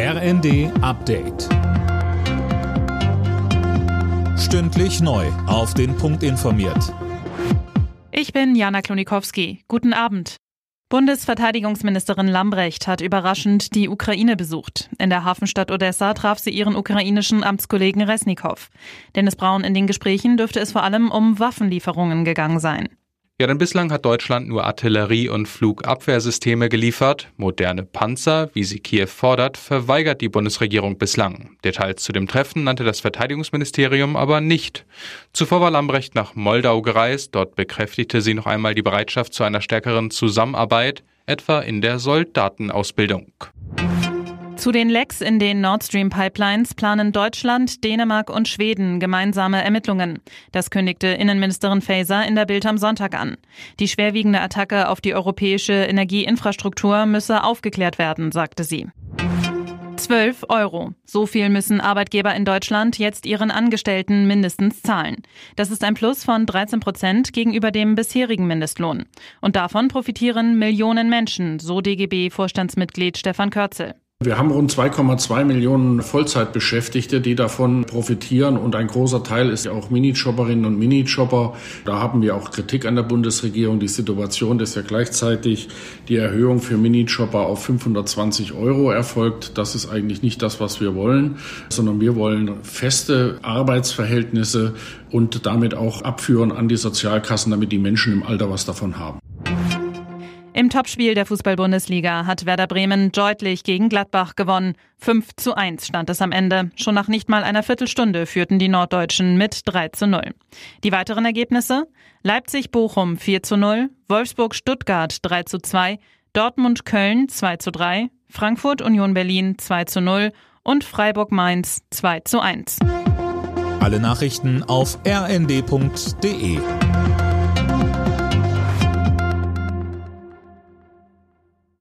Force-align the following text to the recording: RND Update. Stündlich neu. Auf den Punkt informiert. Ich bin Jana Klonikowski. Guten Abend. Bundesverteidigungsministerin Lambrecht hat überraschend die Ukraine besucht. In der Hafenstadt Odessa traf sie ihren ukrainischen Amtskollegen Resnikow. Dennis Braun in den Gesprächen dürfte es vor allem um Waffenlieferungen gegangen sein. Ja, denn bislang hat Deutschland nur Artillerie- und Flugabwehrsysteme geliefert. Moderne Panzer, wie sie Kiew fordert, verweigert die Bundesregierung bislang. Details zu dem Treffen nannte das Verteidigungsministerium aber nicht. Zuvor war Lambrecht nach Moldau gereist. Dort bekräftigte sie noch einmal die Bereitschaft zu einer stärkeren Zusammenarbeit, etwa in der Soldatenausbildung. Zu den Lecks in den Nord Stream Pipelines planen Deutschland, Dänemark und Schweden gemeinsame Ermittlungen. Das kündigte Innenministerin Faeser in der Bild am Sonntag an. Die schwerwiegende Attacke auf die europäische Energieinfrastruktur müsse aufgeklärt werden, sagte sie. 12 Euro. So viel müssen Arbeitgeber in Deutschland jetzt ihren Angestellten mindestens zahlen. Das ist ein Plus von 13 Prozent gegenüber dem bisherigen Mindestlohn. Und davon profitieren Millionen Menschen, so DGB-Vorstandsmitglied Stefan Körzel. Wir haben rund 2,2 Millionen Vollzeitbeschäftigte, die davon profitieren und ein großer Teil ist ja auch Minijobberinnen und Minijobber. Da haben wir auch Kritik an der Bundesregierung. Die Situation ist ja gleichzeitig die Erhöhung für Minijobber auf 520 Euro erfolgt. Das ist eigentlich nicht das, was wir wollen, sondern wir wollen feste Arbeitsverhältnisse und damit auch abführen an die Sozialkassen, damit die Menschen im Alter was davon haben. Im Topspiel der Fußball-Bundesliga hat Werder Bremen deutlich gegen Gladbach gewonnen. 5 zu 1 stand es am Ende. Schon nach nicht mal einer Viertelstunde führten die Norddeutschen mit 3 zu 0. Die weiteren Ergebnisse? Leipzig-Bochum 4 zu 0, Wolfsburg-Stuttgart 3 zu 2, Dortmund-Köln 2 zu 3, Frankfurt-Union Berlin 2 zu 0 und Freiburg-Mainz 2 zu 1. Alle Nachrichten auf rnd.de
RND 0.00 0.70
Update. 0.80 1.48
Stündlich 4.38 5.00
neu. 5.00 5.26
Auf 5.48 5.74
den 5.74 5.96
Punkt 5.96 6.22
informiert. 6.22 6.94
Ich 8.12 8.32
bin 8.32 8.54
Jana 8.54 8.80
Klonikowski. 8.80 9.64
Guten 9.66 9.92
Abend. 9.92 10.36
Bundesverteidigungsministerin 10.88 12.28
Lambrecht 12.28 12.86
hat 12.86 13.00
überraschend 13.00 13.74
die 13.74 13.88
Ukraine 13.88 14.36
besucht. 14.36 14.88
In 15.00 15.10
der 15.10 15.24
Hafenstadt 15.24 15.72
Odessa 15.72 16.14
traf 16.14 16.38
sie 16.38 16.50
ihren 16.50 16.76
ukrainischen 16.76 17.42
Amtskollegen 17.42 18.02
Resnikow. 18.02 18.70
Dennis 19.16 19.34
Braun 19.34 19.64
in 19.64 19.74
den 19.74 19.88
Gesprächen 19.88 20.36
dürfte 20.36 20.60
es 20.60 20.70
vor 20.70 20.84
allem 20.84 21.10
um 21.10 21.40
Waffenlieferungen 21.40 22.24
gegangen 22.24 22.60
sein. 22.60 22.88
Ja, 23.40 23.46
denn 23.46 23.58
bislang 23.58 23.92
hat 23.92 24.04
Deutschland 24.04 24.48
nur 24.48 24.64
Artillerie- 24.64 25.28
und 25.28 25.46
Flugabwehrsysteme 25.46 26.68
geliefert. 26.68 27.28
Moderne 27.36 27.84
Panzer, 27.84 28.50
wie 28.52 28.64
sie 28.64 28.80
Kiew 28.80 29.06
fordert, 29.06 29.56
verweigert 29.56 30.20
die 30.20 30.28
Bundesregierung 30.28 30.98
bislang. 30.98 31.56
Details 31.62 32.02
zu 32.02 32.10
dem 32.10 32.26
Treffen 32.26 32.64
nannte 32.64 32.82
das 32.82 32.98
Verteidigungsministerium 32.98 34.16
aber 34.16 34.40
nicht. 34.40 34.84
Zuvor 35.32 35.60
war 35.60 35.70
Lambrecht 35.70 36.16
nach 36.16 36.34
Moldau 36.34 36.82
gereist. 36.82 37.32
Dort 37.36 37.54
bekräftigte 37.54 38.22
sie 38.22 38.34
noch 38.34 38.46
einmal 38.46 38.74
die 38.74 38.82
Bereitschaft 38.82 39.32
zu 39.32 39.44
einer 39.44 39.60
stärkeren 39.60 40.10
Zusammenarbeit, 40.10 41.04
etwa 41.26 41.60
in 41.60 41.80
der 41.80 42.00
Soldatenausbildung. 42.00 43.30
Zu 44.58 44.72
den 44.72 44.88
Lecks 44.88 45.20
in 45.20 45.38
den 45.38 45.60
Nord 45.60 45.84
Stream 45.84 46.10
Pipelines 46.10 46.74
planen 46.74 47.12
Deutschland, 47.12 47.84
Dänemark 47.84 48.28
und 48.28 48.48
Schweden 48.48 48.98
gemeinsame 48.98 49.62
Ermittlungen. 49.62 50.18
Das 50.50 50.70
kündigte 50.70 51.06
Innenministerin 51.06 51.80
Faeser 51.80 52.26
in 52.26 52.34
der 52.34 52.44
Bild 52.44 52.66
am 52.66 52.76
Sonntag 52.76 53.14
an. 53.14 53.36
Die 53.78 53.86
schwerwiegende 53.86 54.40
Attacke 54.40 54.88
auf 54.88 55.00
die 55.00 55.14
europäische 55.14 55.72
Energieinfrastruktur 55.72 57.06
müsse 57.06 57.44
aufgeklärt 57.44 57.98
werden, 57.98 58.32
sagte 58.32 58.64
sie. 58.64 58.88
12 59.96 60.46
Euro. 60.48 60.92
So 61.04 61.26
viel 61.26 61.50
müssen 61.50 61.80
Arbeitgeber 61.80 62.34
in 62.34 62.44
Deutschland 62.44 62.98
jetzt 62.98 63.26
ihren 63.26 63.52
Angestellten 63.52 64.26
mindestens 64.26 64.82
zahlen. 64.82 65.22
Das 65.54 65.70
ist 65.70 65.84
ein 65.84 65.94
Plus 65.94 66.24
von 66.24 66.46
13 66.46 66.80
Prozent 66.80 67.32
gegenüber 67.32 67.70
dem 67.70 67.94
bisherigen 67.94 68.48
Mindestlohn. 68.48 69.04
Und 69.40 69.54
davon 69.54 69.86
profitieren 69.86 70.58
Millionen 70.58 71.08
Menschen, 71.08 71.60
so 71.60 71.80
DGB-Vorstandsmitglied 71.80 73.18
Stefan 73.18 73.50
Körzel. 73.50 73.94
Wir 74.20 74.36
haben 74.36 74.50
rund 74.50 74.72
2,2 74.72 75.44
Millionen 75.44 76.02
Vollzeitbeschäftigte, 76.02 77.20
die 77.20 77.36
davon 77.36 77.84
profitieren 77.84 78.56
und 78.56 78.74
ein 78.74 78.88
großer 78.88 79.22
Teil 79.22 79.48
ist 79.48 79.64
ja 79.64 79.70
auch 79.70 79.90
Minijobberinnen 79.90 80.64
und 80.64 80.76
Minijobber. 80.76 81.54
Da 81.84 82.00
haben 82.00 82.20
wir 82.20 82.34
auch 82.34 82.50
Kritik 82.50 82.84
an 82.84 82.96
der 82.96 83.04
Bundesregierung. 83.04 83.78
Die 83.78 83.86
Situation 83.86 84.58
ist 84.58 84.74
ja 84.74 84.82
gleichzeitig 84.82 85.68
die 86.08 86.16
Erhöhung 86.16 86.60
für 86.60 86.76
Minijobber 86.76 87.46
auf 87.46 87.62
520 87.62 88.54
Euro 88.54 88.90
erfolgt. 88.90 89.56
Das 89.56 89.76
ist 89.76 89.88
eigentlich 89.88 90.20
nicht 90.20 90.42
das, 90.42 90.58
was 90.58 90.80
wir 90.80 90.96
wollen, 90.96 91.36
sondern 91.68 92.00
wir 92.00 92.16
wollen 92.16 92.64
feste 92.64 93.38
Arbeitsverhältnisse 93.42 94.74
und 95.12 95.46
damit 95.46 95.76
auch 95.76 96.02
abführen 96.02 96.50
an 96.50 96.66
die 96.66 96.76
Sozialkassen, 96.76 97.52
damit 97.52 97.70
die 97.70 97.78
Menschen 97.78 98.14
im 98.14 98.22
Alter 98.24 98.50
was 98.50 98.66
davon 98.66 98.98
haben. 98.98 99.20
Im 100.58 100.70
Topspiel 100.70 101.14
der 101.14 101.24
Fußball-Bundesliga 101.24 102.26
hat 102.26 102.44
Werder 102.44 102.66
Bremen 102.66 103.12
deutlich 103.12 103.62
gegen 103.62 103.88
Gladbach 103.88 104.34
gewonnen. 104.34 104.74
5 104.96 105.36
zu 105.36 105.54
1 105.54 105.86
stand 105.86 106.10
es 106.10 106.20
am 106.20 106.32
Ende. 106.32 106.72
Schon 106.74 106.96
nach 106.96 107.06
nicht 107.06 107.28
mal 107.28 107.44
einer 107.44 107.62
Viertelstunde 107.62 108.26
führten 108.26 108.58
die 108.58 108.66
Norddeutschen 108.66 109.38
mit 109.38 109.60
3 109.66 109.90
zu 109.90 110.08
0. 110.08 110.34
Die 110.82 110.90
weiteren 110.90 111.24
Ergebnisse? 111.24 111.84
Leipzig-Bochum 112.24 113.18
4 113.18 113.44
zu 113.44 113.56
0, 113.56 113.90
Wolfsburg-Stuttgart 114.08 115.18
3 115.22 115.44
zu 115.44 115.58
2, 115.58 116.00
Dortmund-Köln 116.32 117.28
2 117.28 117.56
zu 117.58 117.70
3, 117.70 118.08
Frankfurt-Union 118.28 119.14
Berlin 119.14 119.58
2 119.58 119.84
zu 119.84 120.00
0 120.00 120.32
und 120.64 120.82
Freiburg-Mainz 120.82 121.82
2 121.90 122.20
zu 122.24 122.40
1. 122.40 122.80
Alle 123.78 124.00
Nachrichten 124.00 124.64
auf 124.64 124.98
rnd.de 125.06 126.58